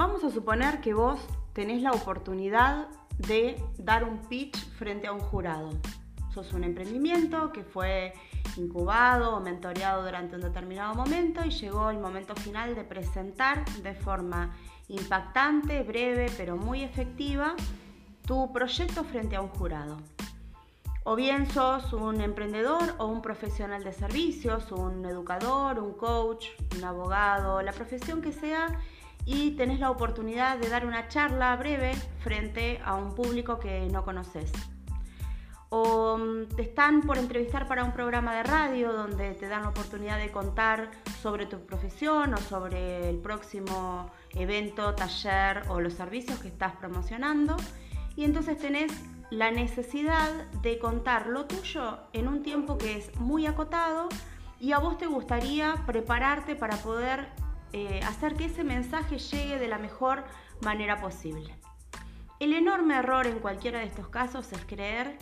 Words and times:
vamos 0.00 0.24
a 0.24 0.30
suponer 0.30 0.80
que 0.80 0.94
vos 0.94 1.20
tenés 1.52 1.82
la 1.82 1.92
oportunidad 1.92 2.88
de 3.18 3.62
dar 3.76 4.02
un 4.02 4.16
pitch 4.16 4.56
frente 4.78 5.06
a 5.06 5.12
un 5.12 5.20
jurado. 5.20 5.68
Sos 6.32 6.54
un 6.54 6.64
emprendimiento 6.64 7.52
que 7.52 7.64
fue 7.64 8.14
incubado 8.56 9.36
o 9.36 9.40
mentoreado 9.40 10.02
durante 10.02 10.36
un 10.36 10.40
determinado 10.40 10.94
momento 10.94 11.44
y 11.44 11.50
llegó 11.50 11.90
el 11.90 11.98
momento 11.98 12.34
final 12.34 12.74
de 12.74 12.82
presentar 12.82 13.62
de 13.82 13.92
forma 13.92 14.56
impactante, 14.88 15.82
breve, 15.82 16.32
pero 16.34 16.56
muy 16.56 16.82
efectiva 16.82 17.54
tu 18.26 18.50
proyecto 18.54 19.04
frente 19.04 19.36
a 19.36 19.42
un 19.42 19.48
jurado. 19.48 19.98
O 21.04 21.14
bien 21.14 21.46
sos 21.50 21.92
un 21.92 22.22
emprendedor 22.22 22.94
o 22.96 23.04
un 23.04 23.20
profesional 23.20 23.84
de 23.84 23.92
servicios, 23.92 24.72
un 24.72 25.04
educador, 25.04 25.78
un 25.78 25.92
coach, 25.92 26.46
un 26.74 26.84
abogado, 26.84 27.60
la 27.60 27.72
profesión 27.72 28.22
que 28.22 28.32
sea, 28.32 28.80
y 29.30 29.52
tenés 29.52 29.78
la 29.78 29.92
oportunidad 29.92 30.58
de 30.58 30.68
dar 30.68 30.84
una 30.84 31.06
charla 31.06 31.54
breve 31.54 31.94
frente 32.18 32.80
a 32.84 32.96
un 32.96 33.14
público 33.14 33.60
que 33.60 33.88
no 33.88 34.04
conoces. 34.04 34.50
O 35.68 36.18
mm, 36.18 36.56
te 36.56 36.62
están 36.62 37.02
por 37.02 37.16
entrevistar 37.16 37.68
para 37.68 37.84
un 37.84 37.92
programa 37.92 38.34
de 38.34 38.42
radio 38.42 38.92
donde 38.92 39.34
te 39.34 39.46
dan 39.46 39.62
la 39.62 39.68
oportunidad 39.68 40.18
de 40.18 40.32
contar 40.32 40.90
sobre 41.22 41.46
tu 41.46 41.64
profesión 41.64 42.34
o 42.34 42.38
sobre 42.38 43.08
el 43.08 43.18
próximo 43.18 44.10
evento, 44.34 44.96
taller 44.96 45.62
o 45.68 45.80
los 45.80 45.94
servicios 45.94 46.40
que 46.40 46.48
estás 46.48 46.74
promocionando. 46.74 47.56
Y 48.16 48.24
entonces 48.24 48.58
tenés 48.58 48.90
la 49.30 49.52
necesidad 49.52 50.32
de 50.60 50.80
contar 50.80 51.28
lo 51.28 51.46
tuyo 51.46 51.98
en 52.12 52.26
un 52.26 52.42
tiempo 52.42 52.78
que 52.78 52.96
es 52.96 53.14
muy 53.20 53.46
acotado 53.46 54.08
y 54.58 54.72
a 54.72 54.78
vos 54.78 54.98
te 54.98 55.06
gustaría 55.06 55.76
prepararte 55.86 56.56
para 56.56 56.76
poder 56.78 57.28
eh, 57.72 58.00
hacer 58.06 58.34
que 58.34 58.46
ese 58.46 58.64
mensaje 58.64 59.18
llegue 59.18 59.58
de 59.58 59.68
la 59.68 59.78
mejor 59.78 60.24
manera 60.62 61.00
posible. 61.00 61.54
El 62.38 62.54
enorme 62.54 62.96
error 62.96 63.26
en 63.26 63.38
cualquiera 63.38 63.80
de 63.80 63.86
estos 63.86 64.08
casos 64.08 64.52
es 64.52 64.64
creer 64.64 65.18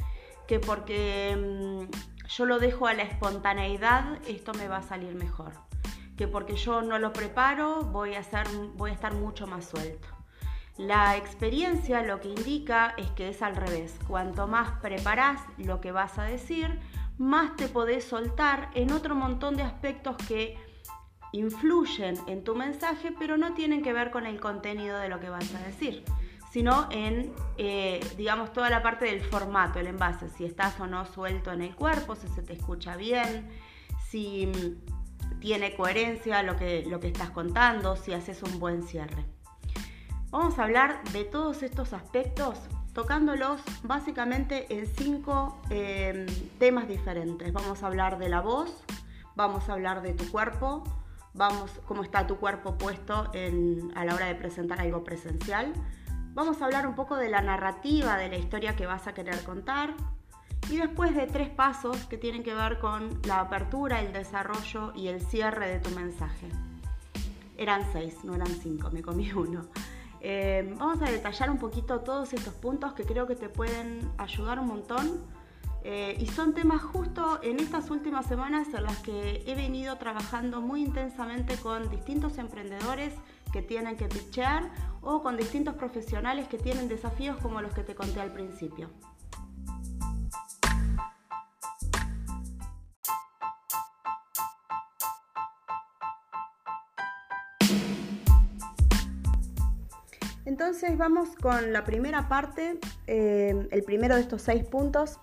que 0.47 0.61
porque 0.61 1.37
mm, 1.37 2.29
yo 2.29 2.47
lo 2.47 2.59
dejo 2.59 2.87
a 2.87 2.95
la 2.95 3.03
espontaneidad, 3.03 4.19
esto 4.27 4.53
me 4.55 4.69
va 4.69 4.79
a 4.79 4.83
salir 4.83 5.15
mejor. 5.15 5.53
Que 6.17 6.27
porque 6.27 6.57
yo 6.57 6.83
no 6.83 6.99
lo 6.99 7.13
preparo, 7.13 7.83
voy 7.83 8.15
a, 8.15 8.23
voy 8.75 8.91
a 8.91 8.95
estar 8.95 9.15
mucho 9.15 9.47
más 9.47 9.67
suelto. 9.67 10.09
La 10.77 11.17
experiencia 11.17 12.03
lo 12.03 12.21
que 12.21 12.29
indica 12.29 12.95
es 12.97 13.11
que 13.11 13.29
es 13.29 13.43
al 13.43 13.57
revés. 13.57 13.99
Cuanto 14.07 14.47
más 14.47 14.79
preparás 14.81 15.41
lo 15.59 15.81
que 15.81 15.91
vas 15.91 16.19
a 16.19 16.23
decir, 16.23 16.79
más 17.19 17.57
te 17.57 17.67
podés 17.67 18.05
soltar 18.05 18.71
en 18.75 18.93
otro 18.93 19.17
montón 19.17 19.57
de 19.57 19.65
aspectos 19.65 20.17
que 20.29 20.57
influyen 21.33 22.17
en 22.27 22.45
tu 22.45 22.55
mensaje, 22.55 23.13
pero 23.19 23.37
no 23.37 23.55
tienen 23.55 23.83
que 23.83 23.93
ver 23.93 24.11
con 24.11 24.27
el 24.27 24.41
contenido 24.41 24.99
de 24.99 25.09
lo 25.09 25.21
que 25.21 25.31
vas 25.31 25.55
a 25.55 25.59
decir, 25.59 26.05
sino 26.51 26.89
en, 26.91 27.33
eh, 27.57 28.01
digamos, 28.17 28.53
toda 28.53 28.71
la 28.71 28.83
parte 28.83 29.07
del 29.07 29.21
formato, 29.21 29.79
el 29.79 29.87
envase, 29.87 30.29
si 30.29 30.45
estás 30.45 30.79
o 30.81 30.87
no 30.87 31.05
suelto 31.05 31.53
en 31.53 31.63
el 31.63 31.75
cuerpo, 31.75 32.15
si 32.17 32.29
se 32.29 32.43
te 32.43 32.55
escucha 32.55 32.97
bien, 32.97 33.49
si 34.09 34.47
mm, 34.47 35.39
tiene 35.41 35.75
coherencia 35.77 36.43
lo 36.43 36.57
que, 36.57 36.85
lo 36.87 37.01
que 37.01 37.09
estás 37.09 37.31
contando, 37.31 37.97
si 37.97 38.13
haces 38.13 38.43
un 38.43 38.59
buen 38.59 38.83
cierre. 38.83 39.25
Vamos 40.31 40.59
a 40.59 40.65
hablar 40.65 41.03
de 41.13 41.25
todos 41.25 41.63
estos 41.63 41.93
aspectos 41.93 42.69
tocándolos 42.93 43.61
básicamente 43.85 44.67
en 44.71 44.87
cinco 44.87 45.57
em, 45.71 46.27
temas 46.59 46.89
diferentes. 46.89 47.53
Vamos 47.53 47.83
a 47.83 47.87
hablar 47.87 48.19
de 48.19 48.29
la 48.29 48.41
voz, 48.41 48.83
vamos 49.37 49.69
a 49.69 49.75
hablar 49.75 50.03
de 50.03 50.15
tu 50.15 50.29
cuerpo, 50.33 50.83
vamos 51.39 51.71
cómo 51.87 52.03
está 52.03 52.27
tu 52.27 52.37
cuerpo 52.37 52.77
puesto 52.77 53.31
a 53.95 54.05
la 54.05 54.15
hora 54.15 54.27
de 54.27 54.35
presentar 54.35 54.81
algo 54.81 55.05
presencial. 55.05 55.73
Vamos 56.35 56.61
a 56.61 56.67
hablar 56.67 56.87
un 56.87 56.95
poco 56.95 57.17
de 57.17 57.29
la 57.29 57.41
narrativa 57.41 58.17
de 58.17 58.29
la 58.29 58.37
historia 58.37 58.77
que 58.77 58.87
vas 58.87 59.07
a 59.07 59.15
querer 59.15 59.43
contar. 59.45 59.95
Y 60.69 60.77
después 60.77 61.15
de 61.15 61.27
tres 61.27 61.49
pasos 61.49 61.97
que 62.07 62.19
tienen 62.19 62.43
que 62.43 62.53
ver 62.53 62.79
con 62.81 63.21
la 63.25 63.41
apertura, 63.41 64.01
el 64.01 64.13
desarrollo 64.13 64.93
y 64.95 65.09
el 65.09 65.21
cierre 65.21 65.69
de 65.69 65.79
tu 65.79 65.91
mensaje. 65.91 66.49
Eran 67.57 67.83
seis, 67.93 68.17
no 68.25 68.35
eran 68.35 68.49
cinco, 68.49 68.91
me 68.91 69.01
comí 69.01 69.33
uno. 69.33 69.63
Eh, 70.21 70.75
vamos 70.77 71.01
a 71.01 71.11
detallar 71.11 71.51
un 71.51 71.59
poquito 71.59 72.01
todos 72.01 72.33
estos 72.33 72.53
puntos 72.55 72.93
que 72.93 73.05
creo 73.05 73.29
que 73.29 73.37
te 73.37 73.49
pueden 73.49 74.11
ayudar 74.19 74.59
un 74.59 74.67
montón. 74.67 75.21
Eh, 75.91 76.19
y 76.21 76.27
son 76.27 76.53
temas 76.53 76.83
justo 76.83 77.41
en 77.43 77.61
estas 77.61 77.91
últimas 77.91 78.27
semanas 78.27 78.69
en 78.75 78.83
las 78.83 78.99
que 78.99 79.43
he 79.47 79.55
venido 79.55 79.97
trabajando 79.97 80.61
muy 80.61 80.83
intensamente 80.85 81.57
con 81.57 81.89
distintos 81.89 82.37
emprendedores 82.37 83.15
que 83.55 83.63
tienen 83.63 83.97
que 83.97 84.05
pitchear 84.05 84.71
o 85.01 85.23
con 85.23 85.39
distintos 85.39 85.77
profesionales 85.77 86.47
que 86.47 86.59
tienen 86.59 86.89
desafíos 86.89 87.39
como 87.39 87.63
los 87.63 87.73
que 87.73 87.85
te 87.85 87.95
conté 87.95 88.21
al 88.21 88.35
principio. 88.35 88.91
Entonces 100.45 100.99
vamos 100.99 101.31
con 101.41 101.73
la 101.73 101.87
primera 101.87 102.29
parte, 102.29 102.79
eh, 103.07 103.69
el 103.71 103.83
primero 103.85 104.17
de 104.17 104.21
estos 104.21 104.43
seis 104.43 104.65
puntos, 104.65 105.19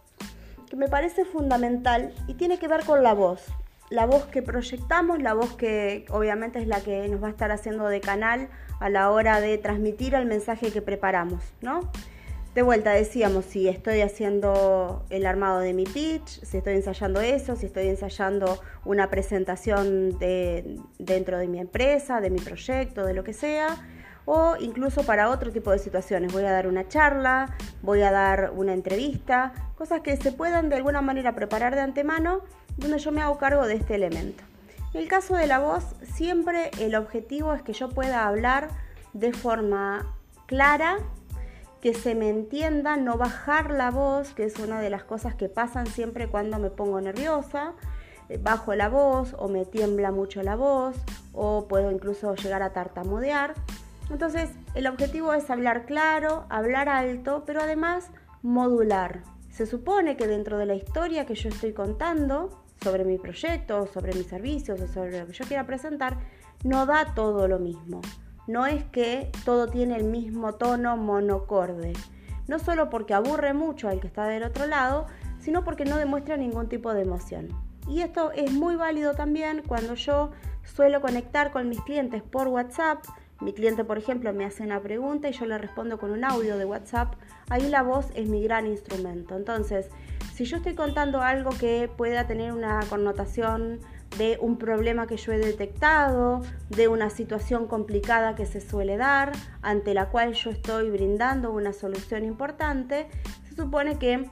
me 0.75 0.87
parece 0.87 1.25
fundamental 1.25 2.13
y 2.27 2.33
tiene 2.35 2.59
que 2.59 2.67
ver 2.67 2.83
con 2.85 3.01
la 3.03 3.13
voz. 3.13 3.45
La 3.89 4.05
voz 4.05 4.25
que 4.25 4.41
proyectamos, 4.41 5.21
la 5.21 5.33
voz 5.33 5.53
que 5.55 6.05
obviamente 6.09 6.59
es 6.59 6.67
la 6.67 6.81
que 6.81 7.07
nos 7.07 7.23
va 7.23 7.27
a 7.27 7.31
estar 7.31 7.51
haciendo 7.51 7.87
de 7.87 8.01
canal 8.01 8.49
a 8.79 8.89
la 8.89 9.11
hora 9.11 9.39
de 9.39 9.57
transmitir 9.57 10.15
el 10.15 10.25
mensaje 10.25 10.71
que 10.71 10.81
preparamos, 10.81 11.43
¿no? 11.61 11.91
De 12.55 12.61
vuelta 12.61 12.93
decíamos 12.93 13.45
si 13.45 13.67
estoy 13.67 14.01
haciendo 14.01 15.05
el 15.09 15.25
armado 15.25 15.59
de 15.59 15.73
mi 15.73 15.83
pitch, 15.83 16.41
si 16.43 16.57
estoy 16.57 16.75
ensayando 16.75 17.19
eso, 17.19 17.55
si 17.55 17.65
estoy 17.65 17.87
ensayando 17.87 18.59
una 18.85 19.09
presentación 19.09 20.17
de, 20.19 20.79
dentro 20.97 21.37
de 21.37 21.47
mi 21.47 21.59
empresa, 21.59 22.21
de 22.21 22.29
mi 22.29 22.39
proyecto, 22.39 23.05
de 23.05 23.13
lo 23.13 23.23
que 23.23 23.33
sea, 23.33 23.77
o 24.25 24.55
incluso 24.59 25.03
para 25.03 25.29
otro 25.29 25.51
tipo 25.51 25.71
de 25.71 25.79
situaciones. 25.79 26.33
Voy 26.33 26.43
a 26.43 26.51
dar 26.51 26.67
una 26.67 26.87
charla, 26.87 27.55
voy 27.81 28.01
a 28.01 28.11
dar 28.11 28.51
una 28.55 28.73
entrevista, 28.73 29.53
cosas 29.77 30.01
que 30.01 30.17
se 30.17 30.31
puedan 30.31 30.69
de 30.69 30.75
alguna 30.75 31.01
manera 31.01 31.35
preparar 31.35 31.75
de 31.75 31.81
antemano, 31.81 32.41
donde 32.77 32.99
yo 32.99 33.11
me 33.11 33.21
hago 33.21 33.37
cargo 33.37 33.67
de 33.67 33.75
este 33.75 33.95
elemento. 33.95 34.43
En 34.93 35.01
el 35.01 35.07
caso 35.07 35.35
de 35.35 35.47
la 35.47 35.59
voz, 35.59 35.83
siempre 36.01 36.71
el 36.79 36.95
objetivo 36.95 37.53
es 37.53 37.61
que 37.61 37.73
yo 37.73 37.89
pueda 37.89 38.27
hablar 38.27 38.69
de 39.13 39.33
forma 39.33 40.15
clara, 40.45 40.97
que 41.81 41.93
se 41.93 42.15
me 42.15 42.29
entienda, 42.29 42.97
no 42.97 43.17
bajar 43.17 43.71
la 43.71 43.91
voz, 43.91 44.33
que 44.33 44.45
es 44.45 44.57
una 44.57 44.81
de 44.81 44.89
las 44.89 45.03
cosas 45.03 45.35
que 45.35 45.49
pasan 45.49 45.85
siempre 45.85 46.27
cuando 46.27 46.59
me 46.59 46.69
pongo 46.69 46.99
nerviosa 46.99 47.73
eh, 48.29 48.39
bajo 48.41 48.73
la 48.73 48.89
voz 48.89 49.35
o 49.37 49.47
me 49.47 49.65
tiembla 49.65 50.11
mucho 50.11 50.41
la 50.41 50.55
voz 50.55 50.95
o 51.31 51.67
puedo 51.67 51.91
incluso 51.91 52.33
llegar 52.35 52.63
a 52.63 52.73
tartamudear. 52.73 53.53
Entonces, 54.09 54.49
el 54.75 54.87
objetivo 54.87 55.33
es 55.33 55.49
hablar 55.49 55.85
claro, 55.85 56.45
hablar 56.49 56.89
alto, 56.89 57.43
pero 57.45 57.61
además 57.61 58.11
modular. 58.41 59.23
Se 59.49 59.65
supone 59.65 60.17
que 60.17 60.27
dentro 60.27 60.57
de 60.57 60.65
la 60.65 60.75
historia 60.75 61.25
que 61.25 61.35
yo 61.35 61.49
estoy 61.49 61.73
contando 61.73 62.63
sobre 62.83 63.05
mi 63.05 63.17
proyecto, 63.17 63.87
sobre 63.87 64.13
mis 64.13 64.27
servicios 64.27 64.79
o 64.79 64.87
sobre 64.87 65.19
lo 65.19 65.27
que 65.27 65.33
yo 65.33 65.45
quiera 65.45 65.65
presentar, 65.65 66.17
no 66.63 66.85
da 66.85 67.13
todo 67.15 67.47
lo 67.47 67.57
mismo. 67.57 68.01
No 68.47 68.67
es 68.67 68.83
que 68.85 69.31
todo 69.43 69.67
tiene 69.67 69.95
el 69.95 70.03
mismo 70.03 70.53
tono 70.53 70.97
monocorde. 70.97 71.93
No 72.47 72.59
solo 72.59 72.91
porque 72.91 73.15
aburre 73.15 73.53
mucho 73.53 73.87
al 73.87 73.99
que 73.99 74.07
está 74.07 74.25
del 74.27 74.43
otro 74.43 74.67
lado, 74.67 75.07
sino 75.39 75.63
porque 75.63 75.85
no 75.85 75.97
demuestra 75.97 76.37
ningún 76.37 76.69
tipo 76.69 76.93
de 76.93 77.01
emoción. 77.01 77.49
Y 77.87 78.01
esto 78.01 78.31
es 78.31 78.51
muy 78.51 78.75
válido 78.75 79.13
también 79.13 79.63
cuando 79.67 79.95
yo 79.95 80.31
suelo 80.63 81.01
conectar 81.01 81.51
con 81.51 81.69
mis 81.69 81.81
clientes 81.81 82.21
por 82.21 82.47
WhatsApp 82.47 83.03
mi 83.41 83.53
cliente, 83.53 83.83
por 83.83 83.97
ejemplo, 83.97 84.31
me 84.33 84.45
hace 84.45 84.63
una 84.63 84.81
pregunta 84.81 85.29
y 85.29 85.33
yo 85.33 85.45
le 85.45 85.57
respondo 85.57 85.97
con 85.97 86.11
un 86.11 86.23
audio 86.23 86.57
de 86.57 86.65
WhatsApp. 86.65 87.15
Ahí 87.49 87.67
la 87.69 87.83
voz 87.83 88.07
es 88.15 88.29
mi 88.29 88.41
gran 88.41 88.65
instrumento. 88.65 89.35
Entonces, 89.35 89.89
si 90.33 90.45
yo 90.45 90.57
estoy 90.57 90.73
contando 90.73 91.21
algo 91.21 91.51
que 91.51 91.89
pueda 91.95 92.27
tener 92.27 92.53
una 92.53 92.79
connotación 92.89 93.79
de 94.17 94.37
un 94.39 94.57
problema 94.57 95.07
que 95.07 95.17
yo 95.17 95.33
he 95.33 95.37
detectado, 95.37 96.41
de 96.69 96.87
una 96.87 97.09
situación 97.09 97.67
complicada 97.67 98.35
que 98.35 98.45
se 98.45 98.61
suele 98.61 98.95
dar, 98.95 99.33
ante 99.61 99.93
la 99.93 100.09
cual 100.09 100.33
yo 100.33 100.49
estoy 100.49 100.89
brindando 100.89 101.51
una 101.51 101.73
solución 101.73 102.23
importante, 102.23 103.07
se 103.49 103.55
supone 103.55 103.97
que 103.97 104.29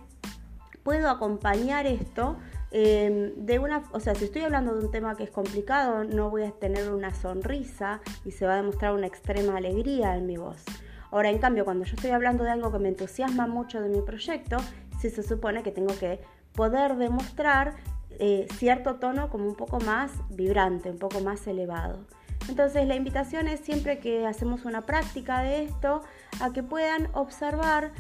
puedo 0.84 1.10
acompañar 1.10 1.88
esto 1.88 2.38
Em, 2.76 3.36
de 3.36 3.60
una, 3.60 3.84
o 3.92 4.00
sea, 4.00 4.16
si 4.16 4.26
estoy 4.26 4.42
hablando 4.42 4.74
de 4.74 4.84
un 4.86 4.92
tema 4.92 5.16
que 5.16 5.24
es 5.24 5.30
complicado, 5.30 6.04
no 6.04 6.32
voy 6.32 6.42
a 6.42 6.52
tener 6.52 6.92
una 6.92 7.14
sonrisa 7.14 8.02
y 8.26 8.32
se 8.32 8.48
va 8.48 8.54
a 8.54 8.58
demostrar 8.58 8.96
una 8.96 9.06
extrema 9.06 9.58
alegría 9.58 10.18
en 10.18 10.26
mi 10.26 10.38
voz. 10.38 10.58
Ahora, 11.12 11.30
en 11.30 11.38
cambio, 11.38 11.66
cuando 11.66 11.86
yo 11.86 11.94
estoy 11.94 12.10
hablando 12.10 12.44
de 12.44 12.50
algo 12.50 12.72
que 12.72 12.80
me 12.80 12.90
entusiasma 12.90 13.46
mucho 13.46 13.80
de 13.80 13.90
mi 13.90 14.02
proyecto, 14.02 14.58
sí 15.00 15.12
se 15.12 15.22
supone 15.22 15.62
que 15.62 15.72
tengo 15.72 15.96
que 16.00 16.20
poder 16.56 16.96
demostrar 16.96 17.76
eh, 18.18 18.48
cierto 18.56 18.96
tono 18.96 19.30
como 19.30 19.46
un 19.46 19.56
poco 19.56 19.80
más 19.80 20.12
vibrante, 20.32 20.90
un 20.90 20.98
poco 20.98 21.20
más 21.20 21.46
elevado. 21.46 22.00
Entonces 22.50 22.88
la 22.88 22.96
invitación 22.96 23.48
es 23.48 23.60
siempre 23.60 24.00
que 24.00 24.26
hacemos 24.26 24.66
una 24.66 24.82
práctica 24.82 25.42
de 25.42 25.66
esto, 25.66 26.02
a 26.42 26.52
que 26.52 26.64
puedan 26.64 27.08
observar 27.14 27.92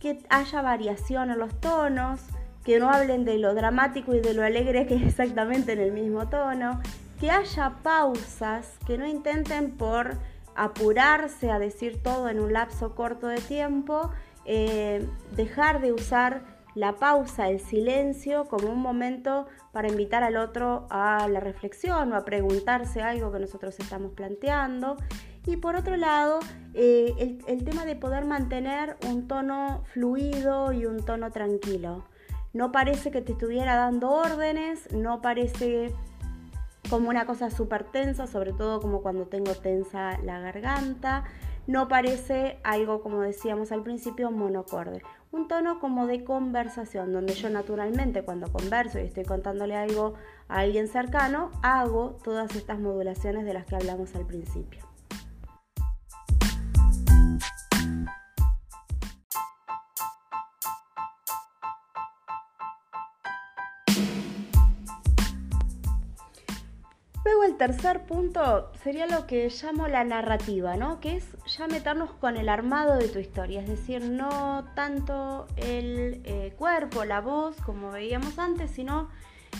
que 0.00 0.18
haya 0.28 0.60
variación 0.60 1.30
en 1.30 1.38
los 1.38 1.58
tonos, 1.60 2.20
que 2.64 2.78
no 2.78 2.90
hablen 2.90 3.24
de 3.24 3.38
lo 3.38 3.54
dramático 3.54 4.14
y 4.14 4.20
de 4.20 4.34
lo 4.34 4.44
alegre 4.44 4.86
que 4.86 4.94
es 4.94 5.02
exactamente 5.02 5.72
en 5.72 5.80
el 5.80 5.92
mismo 5.92 6.28
tono, 6.28 6.80
que 7.20 7.30
haya 7.30 7.76
pausas, 7.82 8.78
que 8.86 8.98
no 8.98 9.06
intenten 9.06 9.72
por 9.72 10.16
apurarse 10.54 11.50
a 11.50 11.58
decir 11.58 12.02
todo 12.02 12.28
en 12.28 12.40
un 12.40 12.52
lapso 12.52 12.94
corto 12.94 13.26
de 13.26 13.40
tiempo, 13.40 14.10
eh, 14.44 15.06
dejar 15.34 15.80
de 15.80 15.92
usar 15.92 16.42
la 16.74 16.94
pausa, 16.94 17.48
el 17.48 17.60
silencio 17.60 18.46
como 18.46 18.70
un 18.70 18.80
momento 18.80 19.46
para 19.72 19.88
invitar 19.88 20.22
al 20.22 20.36
otro 20.36 20.86
a 20.90 21.28
la 21.28 21.40
reflexión 21.40 22.12
o 22.12 22.16
a 22.16 22.24
preguntarse 22.24 23.02
algo 23.02 23.30
que 23.30 23.40
nosotros 23.40 23.78
estamos 23.78 24.12
planteando. 24.12 24.96
Y 25.44 25.56
por 25.56 25.74
otro 25.76 25.96
lado, 25.96 26.38
eh, 26.72 27.12
el, 27.18 27.38
el 27.46 27.64
tema 27.64 27.84
de 27.84 27.96
poder 27.96 28.24
mantener 28.24 28.96
un 29.08 29.26
tono 29.26 29.82
fluido 29.92 30.72
y 30.72 30.86
un 30.86 31.04
tono 31.04 31.30
tranquilo. 31.30 32.04
No 32.52 32.72
parece 32.72 33.10
que 33.10 33.22
te 33.22 33.32
estuviera 33.32 33.76
dando 33.76 34.10
órdenes, 34.10 34.92
no 34.92 35.20
parece 35.20 35.92
como 36.90 37.08
una 37.08 37.26
cosa 37.26 37.50
súper 37.50 37.84
tensa, 37.84 38.26
sobre 38.26 38.52
todo 38.52 38.80
como 38.80 39.00
cuando 39.00 39.26
tengo 39.26 39.54
tensa 39.54 40.18
la 40.18 40.38
garganta. 40.40 41.24
No 41.66 41.88
parece 41.88 42.58
algo, 42.64 43.00
como 43.02 43.20
decíamos 43.22 43.72
al 43.72 43.82
principio, 43.82 44.30
monocorde 44.30 45.02
un 45.32 45.48
tono 45.48 45.80
como 45.80 46.06
de 46.06 46.24
conversación, 46.24 47.12
donde 47.12 47.32
yo 47.32 47.48
naturalmente 47.48 48.22
cuando 48.22 48.52
converso 48.52 48.98
y 48.98 49.04
estoy 49.04 49.24
contándole 49.24 49.74
algo 49.74 50.14
a 50.48 50.58
alguien 50.58 50.88
cercano, 50.88 51.50
hago 51.62 52.18
todas 52.22 52.54
estas 52.54 52.78
modulaciones 52.78 53.46
de 53.46 53.54
las 53.54 53.64
que 53.64 53.76
hablamos 53.76 54.14
al 54.14 54.26
principio. 54.26 54.91
Tercer 67.62 68.06
punto 68.06 68.72
sería 68.82 69.06
lo 69.06 69.24
que 69.28 69.48
llamo 69.48 69.86
la 69.86 70.02
narrativa, 70.02 70.74
¿no? 70.74 70.98
Que 70.98 71.14
es 71.14 71.24
ya 71.46 71.68
meternos 71.68 72.10
con 72.10 72.36
el 72.36 72.48
armado 72.48 72.96
de 72.96 73.06
tu 73.06 73.20
historia, 73.20 73.60
es 73.60 73.68
decir, 73.68 74.02
no 74.02 74.64
tanto 74.74 75.46
el 75.54 76.22
eh, 76.24 76.56
cuerpo, 76.58 77.04
la 77.04 77.20
voz, 77.20 77.54
como 77.64 77.92
veíamos 77.92 78.36
antes, 78.40 78.72
sino 78.72 79.10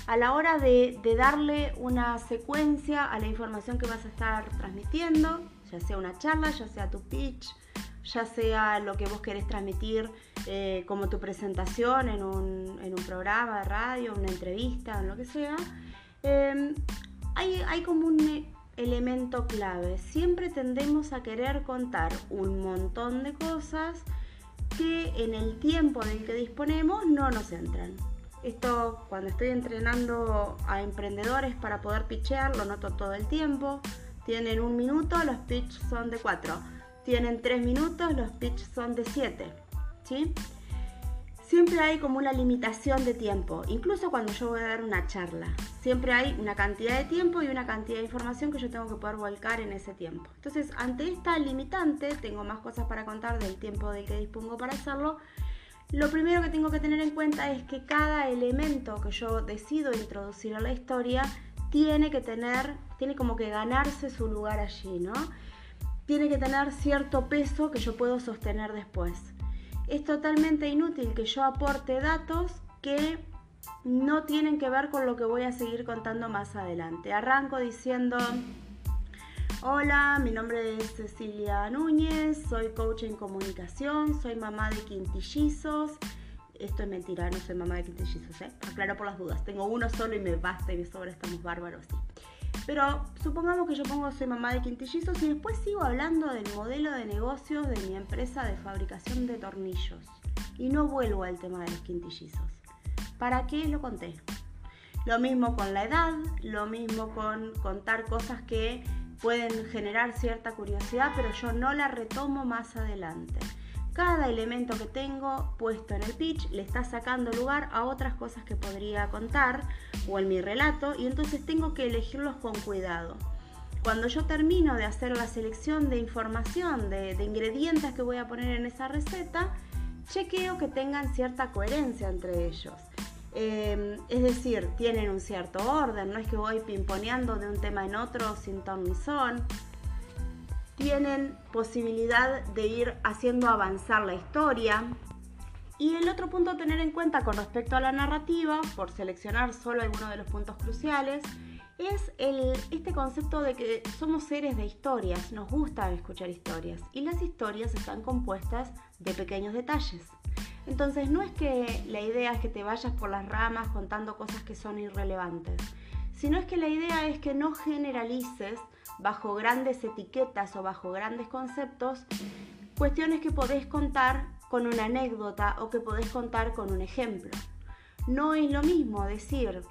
a 0.09 0.17
la 0.17 0.33
hora 0.33 0.59
de, 0.59 0.99
darle 1.17 1.75
una 1.77 2.19
secuencia 2.19 3.05
a 3.05 3.21
la 3.21 3.29
información 3.29 3.79
que 3.79 3.87
vas 3.87 4.05
a 4.05 4.09
estar 4.09 4.49
transmitiendo, 4.59 5.41
ya 5.71 5.79
sea 5.79 5.97
una 5.97 6.19
charla, 6.19 6.51
ya 6.51 6.67
sea 6.67 6.91
tu 6.91 7.01
pitch, 7.03 7.55
ya 8.03 8.25
sea 8.25 8.81
lo 8.81 8.95
que 8.95 9.05
vos 9.05 9.21
querés 9.21 9.47
transmitir 9.47 10.11
eh, 10.49 10.83
como 10.89 11.09
tu 11.09 11.21
presentación 11.21 12.09
en 12.09 12.25
un, 12.25 12.81
en 12.83 12.95
un, 12.99 13.05
programa 13.05 13.61
de 13.61 13.65
radio, 13.65 14.13
una 14.13 14.27
entrevista, 14.27 14.99
en 14.99 15.07
lo 15.07 15.15
que 15.15 15.25
sea. 15.25 15.55
Em, 16.25 16.75
hay, 17.35 17.83
como 17.83 18.07
un 18.07 18.21
e, 18.21 18.53
elemento 18.77 19.47
clave. 19.47 19.99
Siempre 19.99 20.51
tendemos 20.51 21.13
a 21.13 21.23
querer 21.23 21.63
contar 21.63 22.13
un 22.31 22.63
montón 22.63 23.23
de 23.23 23.35
cosas 23.35 24.03
que 24.77 25.13
en 25.23 25.35
el 25.35 25.59
tiempo 25.59 26.01
del 26.01 26.25
que 26.25 26.35
disponemos 26.35 27.07
no 27.07 27.31
nos 27.31 27.53
entran. 27.53 27.95
Esto 28.43 29.07
cuando 29.09 29.29
estoy 29.29 29.49
entrenando 29.49 30.57
a 30.67 30.83
emprendedores 30.83 31.55
para 31.55 31.81
poder 31.81 32.07
pitchear 32.07 32.57
lo 32.57 32.65
noto 32.65 32.91
todo 32.91 33.13
el 33.13 33.27
tiempo. 33.27 33.81
Tienen 34.27 34.61
un 34.61 34.77
minuto, 34.77 35.23
los 35.25 35.37
pitch 35.49 35.81
son 35.89 36.11
de 36.11 36.19
cuatro. 36.19 36.61
Tienen 37.05 37.43
tres 37.43 37.65
minutos, 37.65 38.15
los 38.17 38.31
pitch 38.33 38.59
son 38.75 38.95
de 38.95 39.05
siete. 39.05 39.53
¿Sí? 40.05 40.33
Siempre 41.53 41.81
hay 41.81 41.99
como 41.99 42.17
una 42.17 42.33
limitación 42.33 43.05
de 43.05 43.13
tiempo, 43.13 43.61
incluso 43.69 44.11
cuando 44.11 44.33
yo 44.33 44.49
voy 44.49 44.61
a 44.61 44.69
dar 44.69 44.83
una 44.83 45.07
charla. 45.07 45.49
Siempre 45.83 46.15
hay 46.15 46.35
una 46.41 46.55
cantidad 46.55 46.97
de 46.97 47.05
tiempo 47.05 47.43
y 47.43 47.49
una 47.49 47.67
cantidad 47.67 47.99
de 47.99 48.05
información 48.05 48.51
que 48.51 48.59
yo 48.59 48.71
tengo 48.71 48.87
que 48.89 48.95
poder 48.95 49.17
volcar 49.17 49.61
en 49.61 49.71
ese 49.71 49.93
tiempo. 49.93 50.31
Entonces, 50.37 50.71
ante 50.79 51.13
esta 51.13 51.39
limitante, 51.39 52.17
tengo 52.17 52.43
más 52.43 52.61
cosas 52.61 52.87
para 52.87 53.05
contar 53.05 53.39
del 53.39 53.57
tiempo 53.57 53.91
del 53.91 54.07
que 54.07 54.19
dispongo 54.19 54.57
para 54.57 54.73
hacerlo. 54.73 55.19
Lo 55.91 56.09
primero 56.09 56.41
que 56.41 56.49
tengo 56.49 56.71
que 56.71 56.81
tener 56.81 57.01
en 57.01 57.11
cuenta 57.11 57.53
es 57.53 57.65
que 57.65 57.85
cada 57.85 58.31
elemento 58.31 58.99
que 59.03 59.11
yo 59.11 59.43
decido 59.43 59.93
introducir 59.93 60.55
a 60.55 60.61
la 60.61 60.73
historia 60.73 61.23
tiene 61.71 62.11
que 62.11 62.23
tener, 62.23 62.79
tiene 62.97 63.15
como 63.15 63.37
que 63.37 63.51
ganarse 63.51 64.09
su 64.09 64.27
lugar 64.27 64.59
allí, 64.59 65.01
¿no? 65.01 65.13
Tiene 66.07 66.31
que 66.31 66.39
tener 66.39 66.73
cierto 66.73 67.29
peso 67.29 67.71
que 67.71 67.79
yo 67.79 67.95
puedo 67.95 68.21
sostener 68.21 68.73
después 68.73 69.35
es 69.93 70.05
totalmente 70.05 70.69
inútil 70.69 71.13
que 71.13 71.27
yo 71.27 71.45
aporte 71.45 72.01
datos 72.01 72.51
que 72.81 73.19
no 73.85 74.25
tienen 74.25 74.59
que 74.59 74.71
ver 74.71 74.89
con 74.89 75.05
lo 75.05 75.17
que 75.17 75.25
voy 75.25 75.43
a 75.43 75.53
seguir 75.53 75.85
contando 75.85 76.31
más 76.31 76.57
adelante. 76.57 77.13
Arranco 77.13 77.59
diciendo, 77.59 78.17
hola, 79.61 80.19
mi 80.25 80.31
nombre 80.31 80.79
es 80.79 80.95
Cecilia 80.95 81.69
Núñez, 81.69 82.43
soy 82.49 82.71
coach 82.71 83.03
en 83.03 83.17
comunicación, 83.17 84.19
soy 84.19 84.35
mamá 84.35 84.71
de 84.71 84.79
quintillizos. 84.79 85.93
Esto 86.59 86.85
es 86.85 86.89
mentira, 86.89 87.29
no 87.29 87.37
soy 87.41 87.55
mamá 87.55 87.75
de 87.75 87.83
quintillizos, 87.83 88.41
¿eh? 88.41 88.51
aclaro 88.67 88.97
por 88.97 89.05
las 89.05 89.19
dudas. 89.19 89.45
Tengo 89.45 89.67
uno 89.67 89.91
solo 89.91 90.15
y 90.15 90.21
me 90.21 90.37
basta 90.37 90.73
y 90.73 90.79
me 90.79 90.87
sobra, 90.87 91.11
estamos 91.11 91.43
bárbaros. 91.43 91.85
Pero 92.67 93.05
supongamos 93.23 93.69
que 93.69 93.75
yo 93.75 93.83
pongo 93.85 94.11
soy 94.13 94.27
mamá 94.27 94.53
de 94.53 94.63
quintillizos 94.63 95.23
y 95.23 95.29
después 95.29 95.59
sigo 95.65 95.83
hablando 95.83 96.33
del 96.33 96.45
modelo 96.55 96.93
de 96.93 97.05
negocios 97.05 97.69
de 97.69 97.77
mi 97.89 97.97
empresa 97.97 98.45
de 98.45 98.57
fabricación 98.57 99.27
de 99.27 99.39
tornillos. 99.39 100.05
Y 100.59 100.69
no 100.69 100.87
vuelvo 100.87 101.25
al 101.25 101.39
tema 101.39 101.61
de 101.61 101.71
los 101.71 101.81
quintillizos. 101.81 102.41
¿Para 103.19 103.47
qué 103.47 103.69
lo 103.69 103.81
conté? 103.81 104.15
Lo 105.07 105.19
mismo 105.19 105.57
con 105.57 105.75
la 105.75 105.85
edad, 105.85 106.13
lo 106.43 106.67
mismo 106.67 107.09
con 107.15 107.53
contar 107.63 108.05
cosas 108.05 108.43
que 108.43 108.85
pueden 109.21 109.67
generar 109.67 110.13
cierta 110.13 110.53
curiosidad, 110.53 111.13
pero 111.17 111.33
yo 111.33 111.53
no 111.53 111.73
la 111.73 111.89
retomo 111.89 112.45
más 112.45 112.77
adelante. 112.77 113.41
Cada 113.93 114.29
elemento 114.29 114.77
que 114.79 114.87
tengo 114.87 115.55
puesto 115.59 115.95
en 115.95 116.03
el 116.03 116.15
pitch 116.15 116.49
le 116.51 116.63
está 116.63 116.83
sacando 116.83 117.31
lugar 117.31 117.69
a 117.73 117.85
otras 117.85 118.15
cosas 118.15 118.43
que 118.45 118.57
podría 118.57 119.11
contar 119.11 119.65
o 120.09 120.19
en 120.19 120.29
mi 120.29 120.41
relato 120.41 120.95
y 120.99 121.07
entonces 121.07 121.45
tengo 121.45 121.75
que 121.75 121.87
elegirlos 121.87 122.37
con 122.37 122.55
cuidado. 122.55 123.17
Cuando 123.85 124.07
yo 124.07 124.25
termino 124.25 124.77
de 124.77 124.85
hacer 124.85 125.15
la 125.15 125.27
selección 125.27 125.91
de 125.91 125.99
información, 125.99 126.89
de, 126.89 127.13
ingredientes 127.23 127.93
que 127.93 128.01
voy 128.01 128.17
a 128.17 128.29
poner 128.29 128.57
en 128.57 128.65
esa 128.65 128.89
receta, 128.89 129.53
chequeo 130.09 130.57
que 130.57 130.69
tengan 130.69 131.15
cierta 131.15 131.51
coherencia 131.51 132.09
entre 132.09 132.47
ellos. 132.47 132.75
Eh, 133.35 133.99
es 134.09 134.23
decir, 134.23 134.69
tienen 134.77 135.11
un 135.11 135.21
cierto 135.21 135.59
orden, 135.71 136.13
no 136.13 136.19
es 136.19 136.29
que 136.29 136.37
voy 136.37 136.61
pimponeando 136.61 137.37
de 137.37 137.49
un 137.49 137.61
tema 137.61 137.85
en 137.85 137.97
otro 137.97 138.37
sin 138.37 138.63
ton 138.63 138.85
ni 138.85 138.95
son 138.95 139.43
tienen 140.77 141.37
posibilidad 141.53 142.45
de 142.47 142.67
ir 142.67 142.95
haciendo 143.05 143.49
avanzar 143.49 144.05
la 144.05 144.15
historia. 144.15 144.85
Y 145.79 145.95
el 145.97 146.09
otro 146.09 146.31
punto 146.31 146.53
a 146.53 146.57
tener 146.57 146.81
en 146.81 146.93
cuenta 146.93 147.25
con 147.25 147.37
respecto 147.37 147.77
a 147.77 147.81
la 147.81 147.93
narrativa, 147.93 148.61
por 148.77 148.91
seleccionar 148.91 149.53
solo 149.53 149.83
algunos 149.83 150.11
de 150.11 150.17
los 150.17 150.27
puntos 150.27 150.57
cruciales, 150.57 151.23
es 151.79 152.13
el, 152.19 152.53
este 152.71 152.93
concepto 152.93 153.41
de 153.41 153.55
que 153.55 153.83
somos 153.99 154.25
seres 154.25 154.57
de 154.57 154.65
historias, 154.65 155.33
nos 155.33 155.51
gusta 155.51 155.91
escuchar 155.93 156.29
historias 156.29 156.81
y 156.93 157.01
las 157.01 157.21
historias 157.23 157.75
están 157.75 158.03
compuestas 158.03 158.71
de 158.99 159.15
pequeños 159.15 159.55
detalles. 159.55 160.07
Entonces 160.67 161.11
no 161.11 161.23
es 161.23 161.33
que 161.33 161.83
la 161.89 162.01
idea 162.01 162.33
es 162.33 162.41
que 162.41 162.49
te 162.49 162.63
vayas 162.63 162.93
por 162.93 163.11
las 163.11 163.29
ramas 163.29 163.69
contando 163.69 164.17
cosas 164.17 164.43
que 164.45 164.55
son 164.55 164.79
irrelevantes, 164.79 165.61
sino 166.15 166.39
es 166.39 166.45
que 166.45 166.57
la 166.57 166.69
idea 166.69 167.07
es 167.09 167.19
que 167.19 167.35
no 167.35 167.55
generalices 167.55 168.61
bajo 168.99 169.35
grandes 169.35 169.83
etiquetas 169.85 170.57
o 170.57 170.63
bajo 170.63 170.93
grandes 170.93 171.29
conceptos, 171.29 172.05
cuestiones 172.77 173.21
que 173.21 173.31
podés 173.31 173.67
contar 173.67 174.27
con 174.49 174.67
una 174.67 174.85
anécdota 174.85 175.57
o 175.61 175.71
que 175.71 175.81
podés 175.81 176.11
contar 176.11 176.53
con 176.53 176.73
un 176.73 176.83
ejemplo. 176.83 177.31
No 178.07 178.35
es 178.35 178.51
lo 178.51 178.63
mismo 178.63 179.05
decir, 179.07 179.63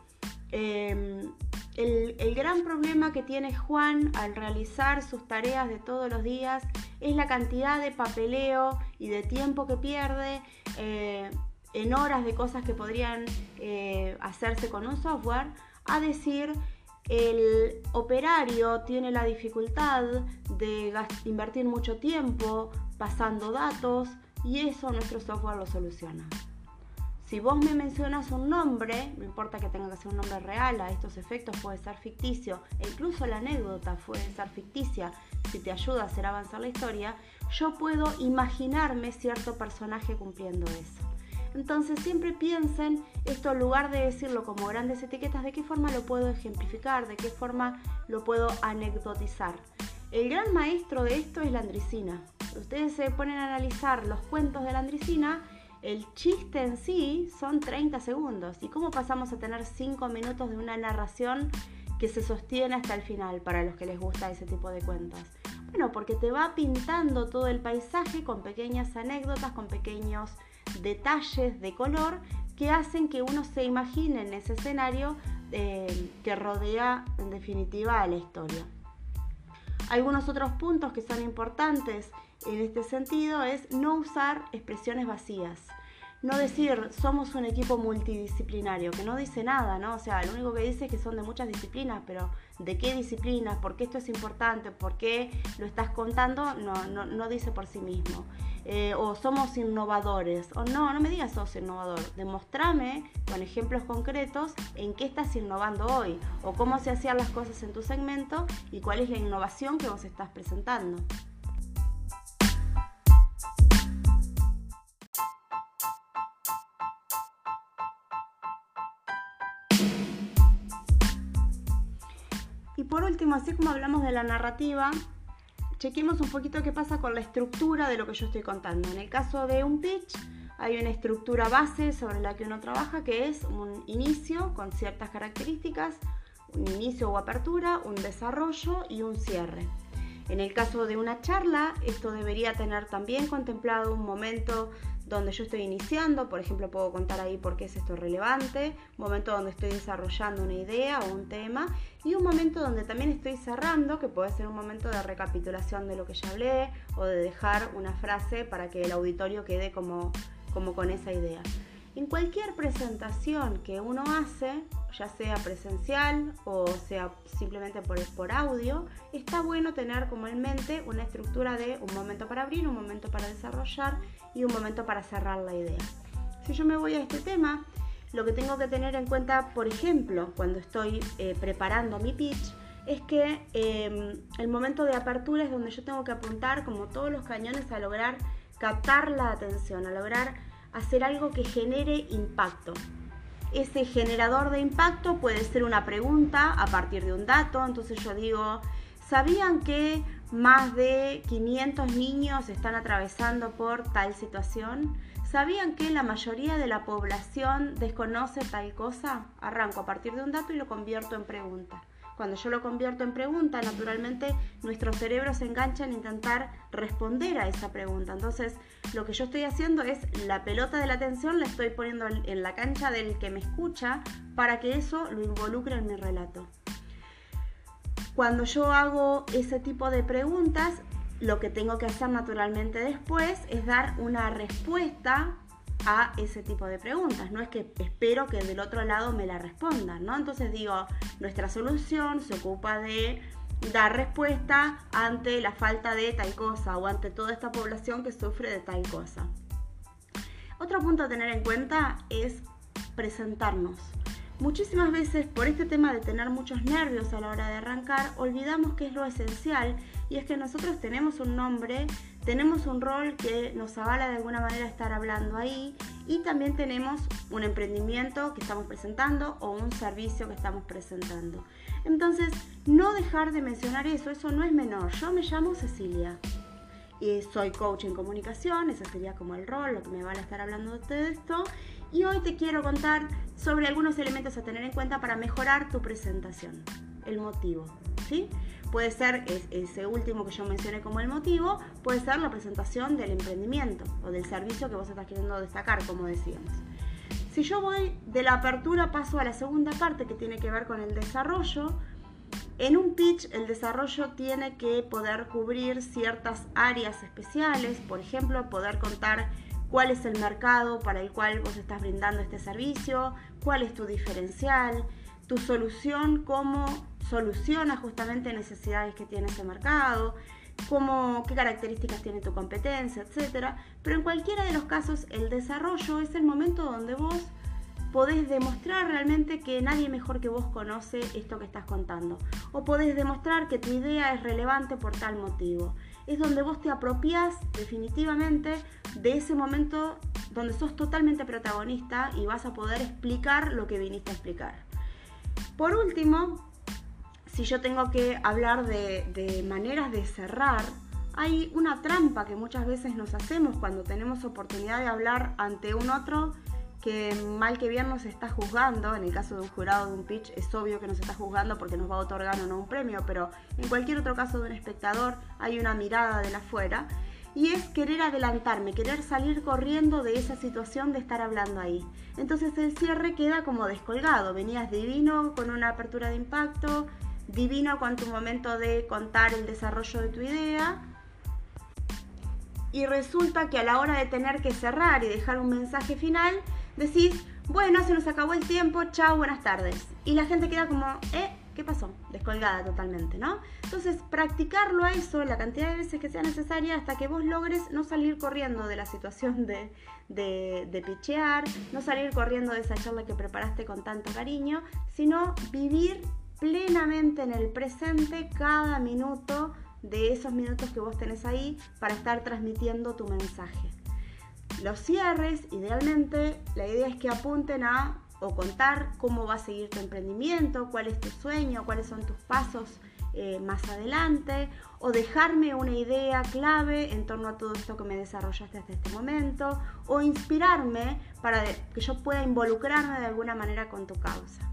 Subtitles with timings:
[0.52, 1.32] em,
[1.76, 6.64] el, gran problema que tiene Juan al realizar sus tareas de todos los días
[7.00, 10.42] es la cantidad de papeleo y de tiempo que pierde
[10.78, 11.30] eh,
[11.74, 13.26] en horas de cosas que podrían
[13.60, 15.48] eh, hacerse con un software,
[15.86, 16.54] a decir
[17.10, 20.04] el operario tiene la dificultad
[20.58, 20.94] de
[21.26, 24.10] invertir mucho tiempo pasando datos
[24.44, 26.28] y eso nuestro software lo soluciona.
[27.26, 30.82] Si vos me mencionas un nombre, no importa que tenga que ser un nombre real,
[30.82, 35.14] a estos efectos puede ser ficticio, e incluso la anécdota puede ser ficticia
[35.50, 37.16] si te ayuda a hacer avanzar la historia,
[37.50, 41.11] yo puedo imaginarme cierto personaje cumpliendo eso.
[41.54, 46.02] Entonces siempre piensen esto en lugar de decirlo como grandes etiquetas, de qué forma lo
[46.02, 49.54] puedo ejemplificar, de qué forma lo puedo anecdotizar.
[50.12, 52.22] El gran maestro de esto es la Andricina.
[52.58, 55.42] Ustedes se ponen a analizar los cuentos de la Andricina
[55.82, 58.58] el chiste en sí son 30 segundos.
[58.62, 61.50] ¿Y cómo pasamos a tener 5 minutos de una narración
[62.00, 65.24] que se sostiene hasta el final para los que les gusta ese tipo de cuentas?
[65.72, 70.30] Bueno, porque te va pintando todo el paisaje con pequeñas anécdotas, con pequeños
[70.82, 72.20] detalles de color
[72.56, 75.18] que hacen que uno se imagine en ese escenario
[75.52, 78.66] eh, que rodea en definitiva a la historia.
[79.90, 82.12] Algunos otros puntos que son importantes
[82.46, 85.60] en este sentido es no usar expresiones vacías.
[86.22, 89.96] No decir somos un equipo multidisciplinario, que no dice nada, ¿no?
[89.96, 92.94] O sea, lo único que dice es que son de muchas disciplinas, pero ¿de qué
[92.94, 93.58] disciplinas?
[93.58, 94.70] ¿Por qué esto es importante?
[94.70, 96.54] ¿Por qué lo estás contando?
[96.54, 98.24] No, no, no dice por sí mismo.
[98.66, 104.54] Eh, o somos innovadores, o no, no me digas sos innovador, demostrame con ejemplos concretos
[104.76, 108.82] en qué estás innovando hoy, o cómo se hacían las cosas en tu segmento y
[108.82, 111.02] cuál es la innovación que vos estás presentando.
[122.78, 124.92] Y por último, así como hablamos de la narrativa,
[125.82, 128.88] chequemos un poquito qué pasa con la estructura de lo que yo estoy contando.
[128.92, 130.14] En el caso de un pitch,
[130.60, 135.10] hay una estructura base sobre la que uno trabaja que es un inicio con ciertas
[135.10, 135.96] características,
[136.54, 139.68] un inicio o apertura, un desarrollo y un cierre.
[140.30, 144.70] En el caso de una charla, esto debería tener también contemplado un momento
[145.16, 149.32] donde yo estoy iniciando, por ejemplo, puedo contar ahí por qué es esto relevante, momento
[149.32, 151.68] donde estoy desarrollando una idea o un tema
[152.04, 155.96] y un momento donde también estoy cerrando, que puede ser un momento de recapitulación de
[155.96, 160.12] lo que ya hablé o de dejar una frase para que el auditorio quede como,
[160.54, 161.42] como con esa idea.
[161.94, 164.64] En cualquier presentación que uno hace,
[164.98, 170.84] ya sea presencial o sea simplemente por, por audio, está bueno tener como en mente
[170.88, 173.98] una estructura de un momento para abrir, un momento para desarrollar
[174.34, 175.80] y un momento para cerrar la idea.
[176.46, 177.66] Si yo me voy a este tema,
[178.14, 182.54] lo que tengo que tener en cuenta, por ejemplo, cuando estoy eh, preparando mi pitch,
[182.86, 187.12] es que em, el momento de apertura es donde yo tengo que apuntar como todos
[187.12, 188.18] los cañones a lograr
[188.60, 190.36] captar la atención, a lograr
[190.74, 192.74] hacer algo que genere impacto.
[193.54, 198.14] Ese generador de impacto puede ser una pregunta a partir de un dato, entonces yo
[198.14, 198.62] digo,
[199.08, 204.98] ¿sabían que más de 500 niños están atravesando por tal situación?
[205.30, 209.26] ¿Sabían que la mayoría de la población desconoce tal cosa?
[209.40, 211.82] Arranco a partir de un dato y lo convierto en pregunta.
[212.18, 217.48] Cuando yo lo convierto en pregunta, naturalmente nuestro cerebro se engancha en intentar responder a
[217.48, 218.14] esa pregunta.
[218.14, 218.58] Entonces,
[218.94, 222.44] lo que yo estoy haciendo es la pelota de la atención la estoy poniendo en
[222.44, 224.04] la cancha del que me escucha
[224.36, 226.48] para que eso lo involucre en mi relato.
[228.22, 230.76] Cuando yo hago ese tipo de preguntas,
[231.22, 235.38] lo que tengo que hacer naturalmente después es dar una respuesta
[235.88, 237.32] a ese tipo de preguntas.
[237.32, 240.16] No es que espero que del otro lado me la respondan, ¿no?
[240.16, 240.86] Entonces digo,
[241.20, 243.24] nuestra solución se ocupa de
[243.74, 248.52] dar respuesta ante la falta de tal cosa o ante toda esta población que sufre
[248.52, 249.26] de tal cosa.
[250.60, 252.44] Otro punto a tener en cuenta es
[252.96, 253.80] presentarnos.
[254.42, 258.74] Muchísimas veces por este tema de tener muchos nervios a la hora de arrancar, olvidamos
[258.74, 259.76] que es lo esencial
[260.10, 261.86] y es que nosotros tenemos un nombre,
[262.26, 265.76] tenemos un rol que nos avala de alguna manera estar hablando ahí
[266.08, 271.46] y también tenemos un emprendimiento que estamos presentando o un servicio que estamos presentando.
[271.86, 272.34] Entonces,
[272.66, 274.90] no dejar de mencionar eso, eso no es menor.
[274.94, 276.18] Yo me llamo Cecilia
[277.00, 280.22] y soy coach en comunicación, ese sería como el rol, lo que me van a
[280.22, 281.44] estar hablando de esto
[281.92, 283.08] y hoy te quiero contar
[283.44, 286.64] sobre algunos elementos a tener en cuenta para mejorar tu presentación.
[287.06, 287.66] El motivo,
[288.08, 288.30] ¿sí?
[288.72, 293.12] Puede ser ese último que yo mencioné como el motivo, puede ser la presentación del
[293.12, 296.52] emprendimiento o del servicio que vos estás queriendo destacar, como decíamos.
[297.34, 300.68] Si yo voy de la apertura, paso a la segunda parte que tiene que ver
[300.68, 301.74] con el desarrollo.
[302.60, 308.78] En un pitch, el desarrollo tiene que poder cubrir ciertas áreas especiales, por ejemplo, poder
[308.78, 309.32] contar
[309.72, 313.86] cuál es el mercado para el cual vos estás brindando este servicio, cuál es tu
[313.86, 314.86] diferencial,
[315.28, 316.66] tu solución, cómo
[317.10, 320.16] soluciona justamente necesidades que tiene ese mercado,
[320.70, 323.56] cómo, qué características tiene tu competencia, etc.
[323.82, 327.26] Pero en cualquiera de los casos, el desarrollo es el momento donde vos
[327.94, 332.18] podés demostrar realmente que nadie mejor que vos conoce esto que estás contando.
[332.52, 335.76] O podés demostrar que tu idea es relevante por tal motivo.
[336.12, 338.54] Es donde vos te apropias definitivamente
[338.96, 339.98] de ese momento
[340.32, 344.56] donde sos totalmente protagonista y vas a poder explicar lo que viniste a explicar.
[345.56, 346.52] Por último,
[347.32, 350.66] si yo tengo que hablar de, maneras de cerrar,
[351.14, 355.90] hay una trampa que muchas veces nos hacemos cuando tenemos oportunidad de hablar ante un
[355.90, 356.34] otro
[356.82, 360.04] que mal que bien nos está juzgando, en el caso de un jurado de un
[360.04, 362.68] pitch es obvio que nos está juzgando porque nos va a otorgar o no un
[362.68, 366.88] premio, pero en cualquier otro caso de un espectador hay una mirada de la afuera
[367.34, 371.86] y es querer adelantarme, querer salir corriendo de esa situación de estar hablando ahí.
[372.18, 376.88] Entonces el cierre queda como descolgado, venías divino con una apertura de impacto,
[377.28, 380.82] divino con tu momento de contar el desarrollo de tu idea.
[382.74, 386.36] Y resulta que a la hora de tener que cerrar y dejar un mensaje final,
[386.78, 389.88] decís, bueno, se nos acabó el tiempo, chao, buenas tardes.
[390.06, 391.92] Y la gente queda como, eh, ¿qué pasó?
[392.12, 393.40] Descolgada totalmente, ¿no?
[393.64, 397.72] Entonces, practicarlo a eso la cantidad de veces que sea necesaria hasta que vos logres
[397.72, 399.72] no salir corriendo de la situación de,
[400.08, 404.62] de, de pichear, no salir corriendo de esa charla que preparaste con tanto cariño,
[404.94, 406.02] sino vivir
[406.40, 412.24] plenamente en el presente cada minuto de esos minutos que vos tenés ahí para estar
[412.24, 413.81] transmitiendo tu mensaje.
[414.64, 419.70] Los cierres, idealmente, la idea es que apunten a o contar cómo va a seguir
[419.70, 422.70] tu emprendimiento, cuál es tu sueño, cuáles son tus pasos
[423.14, 427.98] eh, más adelante, o dejarme una idea clave en torno a todo esto que me
[427.98, 433.88] desarrollaste hasta este momento, o inspirarme para que yo pueda involucrarme de alguna manera con
[433.88, 434.52] tu causa.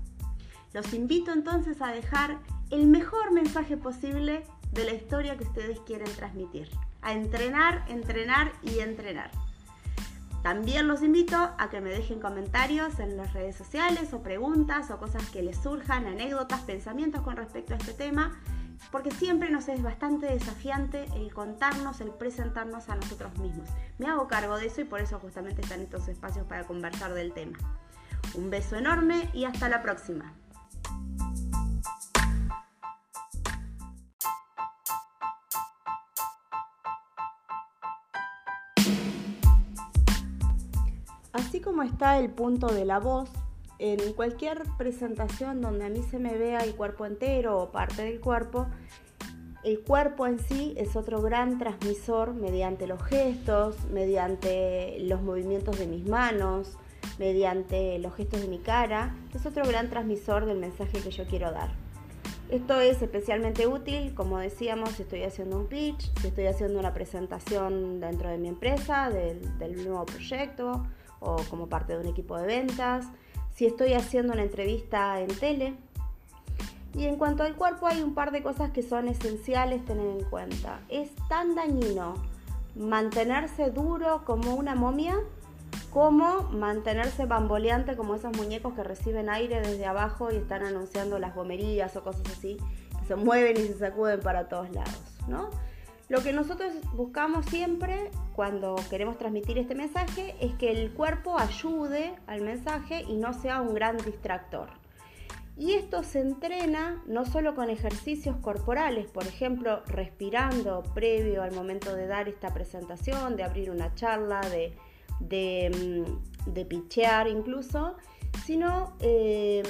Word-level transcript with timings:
Los 0.73 0.95
invito 0.95 1.33
entonces 1.33 1.83
a 1.83 1.88
dejar 1.88 2.38
el 2.71 2.87
mejor 2.87 3.33
mensaje 3.33 3.77
posible 3.77 4.45
de 4.73 4.85
la 4.85 4.93
historia 4.93 5.37
que 5.37 5.45
ustedes 5.45 5.79
quieren 5.81 6.11
transmitir. 6.17 6.71
A 7.03 7.12
entrenar, 7.12 7.85
entrenar 7.88 8.53
y 8.62 8.79
entrenar. 8.79 9.31
También 10.49 10.88
los 10.88 11.02
invito 11.02 11.37
a 11.59 11.69
que 11.69 11.83
me 11.83 11.90
dejen 11.90 12.21
comentarios 12.21 13.00
en 13.00 13.19
las 13.19 13.35
redes 13.35 13.55
sociales 13.55 14.14
o 14.14 14.23
preguntas 14.23 14.90
o 14.90 14.97
cosas 14.97 15.28
que 15.28 15.43
les 15.43 15.59
surjan, 15.59 16.07
anécdotas, 16.07 16.62
pensamientos 16.62 17.21
con 17.21 17.37
respecto 17.37 17.75
a 17.75 17.76
este 17.76 17.93
tema, 17.93 18.35
porque 18.90 19.11
siempre 19.11 19.51
nos 19.51 19.68
es 19.68 19.83
bastante 19.83 20.25
desafiante 20.25 21.05
el 21.16 21.35
contarnos, 21.35 22.01
el 22.01 22.12
presentarnos 22.12 22.88
a 22.88 22.96
nosotros 22.96 23.37
mismos. 23.37 23.68
Me 23.99 24.07
hago 24.07 24.27
cargo 24.27 24.57
de 24.57 24.68
eso 24.68 24.81
y 24.81 24.85
por 24.85 25.03
eso 25.03 25.18
justamente 25.18 25.61
están 25.61 25.83
estos 25.83 26.09
espacios 26.09 26.46
para 26.46 26.66
conversar 26.66 27.12
del 27.12 27.35
tema. 27.35 27.59
Un 28.35 28.49
beso 28.49 28.77
enorme 28.77 29.29
y 29.35 29.44
hasta 29.44 29.68
la 29.68 29.83
próxima. 29.83 30.33
Como 41.79 41.88
está 41.88 42.19
el 42.19 42.31
punto 42.31 42.67
de 42.67 42.85
la 42.85 42.99
voz, 42.99 43.31
en 43.79 44.12
cualquier 44.14 44.64
presentación 44.77 45.61
donde 45.61 45.85
a 45.85 45.88
mí 45.88 46.03
se 46.03 46.19
me 46.19 46.37
vea 46.37 46.59
el 46.64 46.75
cuerpo 46.75 47.07
entero 47.07 47.57
o 47.57 47.71
parte 47.71 48.03
del 48.03 48.19
cuerpo, 48.19 48.67
el 49.62 49.79
cuerpo 49.83 50.27
en 50.27 50.41
sí 50.41 50.75
es 50.77 50.97
otro 50.97 51.23
gran 51.23 51.57
transmisor 51.57 52.35
mediante 52.35 52.88
los 52.88 53.01
gestos, 53.05 53.77
mediante 53.93 54.97
los 55.03 55.23
movimientos 55.23 55.79
de 55.79 55.87
mis 55.87 56.05
manos, 56.05 56.77
mediante 57.17 57.97
los 58.01 58.12
gestos 58.17 58.41
de 58.41 58.49
mi 58.49 58.59
cara, 58.59 59.14
es 59.33 59.47
otro 59.47 59.64
gran 59.64 59.88
transmisor 59.88 60.47
del 60.47 60.59
mensaje 60.59 60.99
que 61.01 61.12
yo 61.12 61.27
quiero 61.29 61.53
dar. 61.53 61.71
Esto 62.51 62.81
es 62.81 63.01
especialmente 63.03 63.69
útil, 63.69 64.17
como 64.17 64.38
decíamos, 64.38 64.91
si 64.95 65.03
estoy 65.03 65.23
haciendo 65.23 65.57
un 65.57 65.69
pitch, 65.69 66.11
si 66.23 66.27
estoy 66.27 66.47
haciendo 66.47 66.81
una 66.81 66.93
presentación 66.93 68.01
dentro 68.01 68.31
de 68.31 68.38
mi 68.38 68.49
empresa, 68.49 69.11
del 69.11 69.85
nuevo 69.85 70.05
proyecto, 70.07 70.83
o 71.20 71.37
como 71.50 71.68
parte 71.68 71.94
de 71.94 72.00
un 72.00 72.07
equipo 72.07 72.37
de 72.37 72.46
ventas, 72.46 73.07
si 73.54 73.66
estoy 73.66 73.94
haciendo 73.94 74.33
una 74.33 74.42
entrevista 74.42 75.20
en 75.20 75.28
tele. 75.28 75.74
Y 76.94 77.07
en 77.07 77.16
cuanto 77.16 77.42
al 77.42 77.54
cuerpo 77.54 77.87
hay 77.87 78.02
un 78.02 78.14
par 78.14 78.33
de 78.33 78.42
cosas 78.42 78.70
que 78.70 78.83
son 78.83 79.09
esenciales 79.09 79.85
tener 79.85 80.07
en 80.07 80.24
cuenta. 80.24 80.81
Es 80.88 81.11
tan 81.28 81.54
dañino 81.54 82.14
mantenerse 82.74 83.70
duro 83.70 84.22
como 84.24 84.54
una 84.54 84.74
momia 84.74 85.16
como 85.90 86.42
mantenerse 86.50 87.26
bamboleante 87.26 87.96
como 87.96 88.14
esos 88.14 88.37
muñecos 88.37 88.74
que 88.74 88.85
reciben 88.85 89.31
aire 89.31 89.61
desde 89.61 89.87
abajo 89.87 90.31
y 90.31 90.37
están 90.37 90.62
anunciando 90.62 91.18
las 91.18 91.35
gomerías 91.35 91.96
o 91.96 92.04
cosas 92.04 92.22
así, 92.31 92.59
que 93.00 93.07
se 93.07 93.16
mueven 93.16 93.57
y 93.57 93.66
se 93.66 93.78
sacuden 93.78 94.20
para 94.20 94.48
todos 94.48 94.70
lados, 94.70 95.00
¿no? 95.28 95.48
Lo 96.09 96.23
que 96.23 96.33
nosotros 96.33 96.73
buscamos 96.94 97.44
siempre 97.47 98.11
cuando 98.35 98.77
queremos 98.88 99.18
transmitir 99.18 99.59
este 99.59 99.75
mensaje 99.75 100.35
es 100.40 100.55
que 100.55 100.71
el 100.71 100.92
cuerpo 100.92 101.38
ayude 101.38 102.14
al 102.27 102.40
mensaje 102.40 103.05
y 103.07 103.16
no 103.16 103.35
sea 103.35 103.61
un 103.61 103.75
gran 103.75 103.99
distractor. 103.99 104.71
Y 105.59 105.73
esto 105.73 106.05
se 106.05 106.21
entrena 106.21 107.03
no 107.07 107.27
solo 107.27 107.55
con 107.55 107.68
ejercicios 107.68 108.37
corporales, 108.37 109.11
por 109.11 109.27
ejemplo, 109.27 109.83
respirando 109.87 110.85
previo 110.94 111.42
al 111.42 111.53
momento 111.53 111.94
de 111.94 112.07
dar 112.07 112.29
esta 112.29 112.55
presentación, 112.55 113.37
de 113.37 113.42
abrir 113.42 113.71
una 113.71 113.92
charla, 113.94 114.40
de, 114.40 114.77
de, 115.18 116.07
mm, 116.47 116.68
pichear 116.68 117.27
incluso, 117.27 117.97
sino 118.47 118.94
eh, 119.01 119.62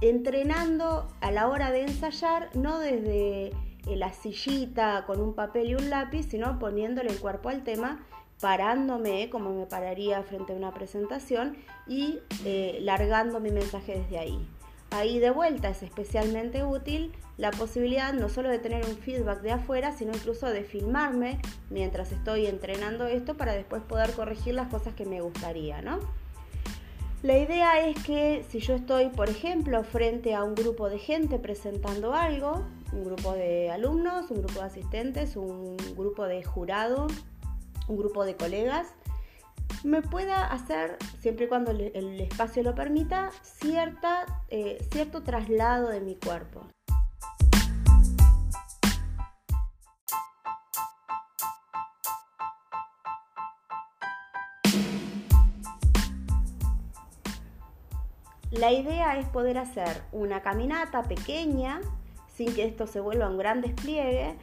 entrenando 0.00 1.06
a 1.20 1.30
la 1.30 1.48
hora 1.48 1.70
de 1.70 1.82
ensayar, 1.82 2.48
no 2.56 2.78
desde 2.78 3.52
la 3.86 4.12
sillita 4.12 5.04
con 5.06 5.20
un 5.20 5.34
papel 5.34 5.70
y 5.70 5.74
un 5.74 5.90
lápiz, 5.90 6.24
sino 6.30 6.58
poniéndole 6.58 7.10
el 7.10 7.18
cuerpo 7.18 7.48
al 7.48 7.64
tema, 7.64 8.06
parándome 8.40 9.28
como 9.30 9.52
me 9.52 9.66
pararía 9.66 10.22
frente 10.22 10.52
a 10.52 10.56
una 10.56 10.72
presentación 10.72 11.56
y 11.86 12.18
eh, 12.44 12.78
largando 12.82 13.40
mi 13.40 13.50
mensaje 13.50 13.98
desde 13.98 14.18
ahí. 14.18 14.48
Ahí 14.90 15.18
de 15.18 15.30
vuelta 15.30 15.68
es 15.68 15.82
especialmente 15.82 16.64
útil 16.64 17.12
la 17.40 17.52
posibilidad 17.52 18.12
no 18.12 18.28
solo 18.28 18.50
de 18.50 18.58
tener 18.58 18.84
un 18.84 18.96
feedback 18.96 19.40
de 19.40 19.52
afuera, 19.52 19.92
sino 19.92 20.12
incluso 20.12 20.46
de 20.46 20.62
filmarme 20.62 21.40
mientras 21.70 22.12
estoy 22.12 22.46
entrenando 22.46 23.06
esto 23.06 23.34
para 23.36 23.54
después 23.54 23.82
poder 23.82 24.12
corregir 24.12 24.54
las 24.54 24.68
cosas 24.68 24.94
que 24.94 25.06
me 25.06 25.22
gustaría, 25.22 25.80
¿no? 25.80 26.00
La 27.22 27.38
idea 27.38 27.86
es 27.86 28.02
que 28.02 28.44
si 28.48 28.60
yo 28.60 28.74
estoy, 28.74 29.08
por 29.08 29.30
ejemplo, 29.30 29.82
frente 29.84 30.34
a 30.34 30.42
un 30.44 30.54
grupo 30.54 30.90
de 30.90 30.98
gente 30.98 31.38
presentando 31.38 32.14
algo, 32.14 32.64
un 32.92 33.04
grupo 33.04 33.32
de 33.34 33.70
alumnos, 33.70 34.30
un 34.30 34.42
grupo 34.42 34.60
de 34.60 34.66
asistentes, 34.66 35.36
un 35.36 35.76
grupo 35.96 36.26
de 36.26 36.42
jurado, 36.42 37.06
un 37.88 37.96
grupo 37.96 38.24
de 38.24 38.36
colegas, 38.36 38.88
me 39.84 40.02
pueda 40.02 40.46
hacer, 40.46 40.98
siempre 41.20 41.46
y 41.46 41.48
cuando 41.48 41.70
el 41.70 42.20
espacio 42.20 42.62
lo 42.62 42.74
permita, 42.74 43.30
cierta, 43.42 44.26
eh, 44.48 44.78
cierto 44.90 45.22
traslado 45.22 45.88
de 45.88 46.00
mi 46.00 46.16
cuerpo. 46.16 46.66
La 58.50 58.72
idea 58.72 59.16
es 59.16 59.26
poder 59.28 59.58
hacer 59.58 60.02
una 60.12 60.42
caminata 60.42 61.04
pequeña 61.04 61.80
sin 62.40 62.54
que 62.54 62.64
esto 62.64 62.86
se 62.86 63.00
vuelva 63.00 63.28
un 63.28 63.36
gran 63.36 63.60
despliegue, 63.60 64.34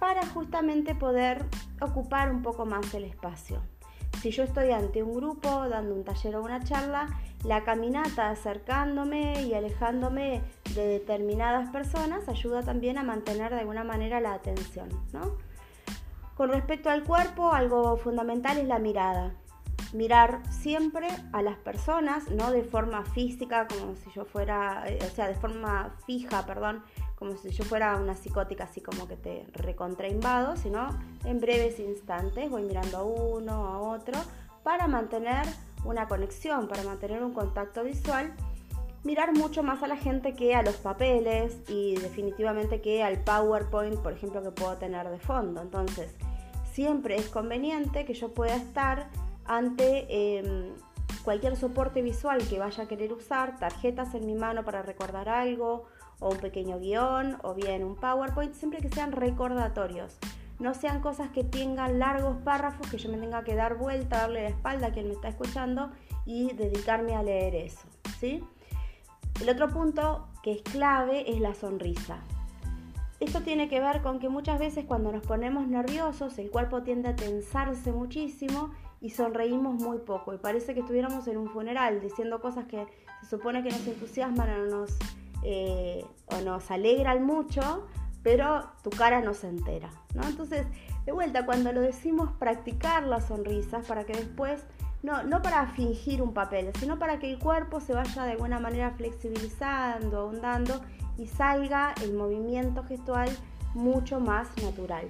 para 0.00 0.26
justamente 0.26 0.96
poder 0.96 1.44
ocupar 1.80 2.28
un 2.28 2.42
poco 2.42 2.66
más 2.66 2.92
el 2.94 3.04
espacio. 3.04 3.62
Si 4.20 4.32
yo 4.32 4.42
estoy 4.42 4.72
ante 4.72 5.04
un 5.04 5.14
grupo 5.14 5.68
dando 5.68 5.94
un 5.94 6.02
taller 6.02 6.34
o 6.34 6.42
una 6.42 6.64
charla, 6.64 7.06
la 7.44 7.62
caminata 7.62 8.30
acercándome 8.30 9.42
y 9.42 9.54
alejándome 9.54 10.42
de 10.74 10.84
determinadas 10.84 11.70
personas 11.70 12.28
ayuda 12.28 12.64
también 12.64 12.98
a 12.98 13.04
mantener 13.04 13.52
de 13.52 13.60
alguna 13.60 13.84
manera 13.84 14.20
la 14.20 14.34
atención. 14.34 14.88
Con 16.34 16.48
respecto 16.48 16.90
al 16.90 17.04
cuerpo, 17.04 17.52
algo 17.52 17.96
fundamental 17.98 18.58
es 18.58 18.66
la 18.66 18.80
mirada. 18.80 19.32
Mirar 19.92 20.40
siempre 20.50 21.06
a 21.32 21.40
las 21.40 21.56
personas, 21.58 22.28
no 22.32 22.50
de 22.50 22.64
forma 22.64 23.04
física, 23.04 23.68
como 23.68 23.94
si 23.94 24.10
yo 24.10 24.24
fuera, 24.24 24.82
eh, 24.88 24.98
o 25.06 25.14
sea, 25.14 25.28
de 25.28 25.36
forma 25.36 25.94
fija, 26.04 26.44
perdón, 26.46 26.82
como 27.16 27.36
si 27.36 27.50
yo 27.50 27.64
fuera 27.64 27.96
una 27.96 28.14
psicótica 28.14 28.64
así 28.64 28.80
como 28.80 29.06
que 29.06 29.16
te 29.16 29.46
recontrainvado, 29.52 30.56
sino 30.56 30.88
en 31.24 31.40
breves 31.40 31.78
instantes 31.78 32.50
voy 32.50 32.62
mirando 32.62 32.98
a 32.98 33.02
uno, 33.04 33.66
a 33.68 33.78
otro, 33.80 34.18
para 34.62 34.88
mantener 34.88 35.46
una 35.84 36.08
conexión, 36.08 36.68
para 36.68 36.82
mantener 36.82 37.22
un 37.22 37.32
contacto 37.32 37.84
visual, 37.84 38.34
mirar 39.04 39.32
mucho 39.34 39.62
más 39.62 39.82
a 39.82 39.86
la 39.86 39.96
gente 39.96 40.34
que 40.34 40.54
a 40.54 40.62
los 40.62 40.76
papeles 40.76 41.58
y 41.68 41.94
definitivamente 41.96 42.80
que 42.80 43.02
al 43.02 43.22
PowerPoint, 43.22 44.00
por 44.00 44.12
ejemplo, 44.12 44.42
que 44.42 44.50
puedo 44.50 44.76
tener 44.76 45.08
de 45.08 45.18
fondo. 45.18 45.60
Entonces, 45.60 46.14
siempre 46.72 47.16
es 47.16 47.28
conveniente 47.28 48.04
que 48.04 48.14
yo 48.14 48.32
pueda 48.32 48.56
estar 48.56 49.08
ante 49.44 50.38
em, 50.38 50.72
cualquier 51.22 51.56
soporte 51.56 52.02
visual 52.02 52.46
que 52.48 52.58
vaya 52.58 52.84
a 52.84 52.88
querer 52.88 53.12
usar, 53.12 53.58
tarjetas 53.58 54.14
en 54.14 54.26
mi 54.26 54.34
mano 54.34 54.64
para 54.64 54.82
recordar 54.82 55.28
algo, 55.28 55.84
o 56.20 56.30
un 56.30 56.38
pequeño 56.38 56.78
guion 56.78 57.38
o 57.42 57.54
bien 57.54 57.84
un 57.84 57.96
PowerPoint, 57.96 58.54
siempre 58.54 58.80
que 58.80 58.88
sean 58.88 59.12
recordatorios. 59.12 60.18
No 60.58 60.74
sean 60.74 61.00
cosas 61.00 61.30
que 61.30 61.42
tengan 61.42 61.98
largos 61.98 62.36
párrafos 62.38 62.88
que 62.88 62.98
yo 62.98 63.10
me 63.10 63.18
tenga 63.18 63.42
que 63.42 63.54
dar 63.54 63.76
vuelta, 63.76 64.18
darle 64.18 64.44
la 64.44 64.48
espalda 64.50 64.88
a 64.88 64.92
quien 64.92 65.08
me 65.08 65.14
está 65.14 65.28
escuchando 65.28 65.90
y 66.24 66.52
dedicarme 66.52 67.14
a 67.14 67.22
leer 67.22 67.54
eso. 67.54 67.86
¿sí? 68.20 68.42
El 69.40 69.48
otro 69.48 69.68
punto 69.68 70.28
que 70.42 70.52
es 70.52 70.62
clave 70.62 71.30
es 71.30 71.40
la 71.40 71.54
sonrisa. 71.54 72.18
Esto 73.20 73.40
tiene 73.40 73.68
que 73.68 73.80
ver 73.80 74.02
con 74.02 74.18
que 74.18 74.28
muchas 74.28 74.58
veces 74.58 74.84
cuando 74.84 75.10
nos 75.10 75.24
ponemos 75.24 75.66
nerviosos 75.66 76.38
el 76.38 76.50
cuerpo 76.50 76.82
tiende 76.82 77.08
a 77.08 77.16
tensarse 77.16 77.90
muchísimo 77.90 78.70
y 79.00 79.10
sonreímos 79.10 79.74
muy 79.74 79.98
poco 79.98 80.34
y 80.34 80.38
parece 80.38 80.74
que 80.74 80.80
estuviéramos 80.80 81.26
en 81.28 81.38
un 81.38 81.48
funeral 81.48 82.00
diciendo 82.00 82.40
cosas 82.40 82.66
que 82.66 82.86
se 83.22 83.28
supone 83.28 83.62
que 83.62 83.70
nos 83.70 83.86
entusiasman 83.86 84.50
o 84.50 84.66
nos 84.66 84.98
eh, 85.44 86.04
o 86.26 86.40
nos 86.40 86.70
alegran 86.70 87.24
mucho, 87.24 87.86
pero 88.22 88.64
tu 88.82 88.90
cara 88.90 89.20
no 89.20 89.34
se 89.34 89.48
entera. 89.48 89.90
¿no? 90.14 90.22
Entonces, 90.26 90.66
de 91.04 91.12
vuelta, 91.12 91.44
cuando 91.44 91.72
lo 91.72 91.80
decimos 91.80 92.30
practicar 92.38 93.02
las 93.04 93.26
sonrisas 93.26 93.86
para 93.86 94.04
que 94.04 94.14
después, 94.14 94.64
no, 95.02 95.22
no 95.22 95.42
para 95.42 95.66
fingir 95.66 96.22
un 96.22 96.32
papel, 96.32 96.70
sino 96.80 96.98
para 96.98 97.18
que 97.18 97.30
el 97.30 97.38
cuerpo 97.38 97.80
se 97.80 97.92
vaya 97.92 98.24
de 98.24 98.32
alguna 98.32 98.58
manera 98.58 98.92
flexibilizando, 98.92 100.18
ahondando 100.18 100.80
y 101.18 101.26
salga 101.26 101.94
el 102.02 102.14
movimiento 102.14 102.82
gestual 102.84 103.28
mucho 103.74 104.20
más 104.20 104.48
natural. 104.62 105.08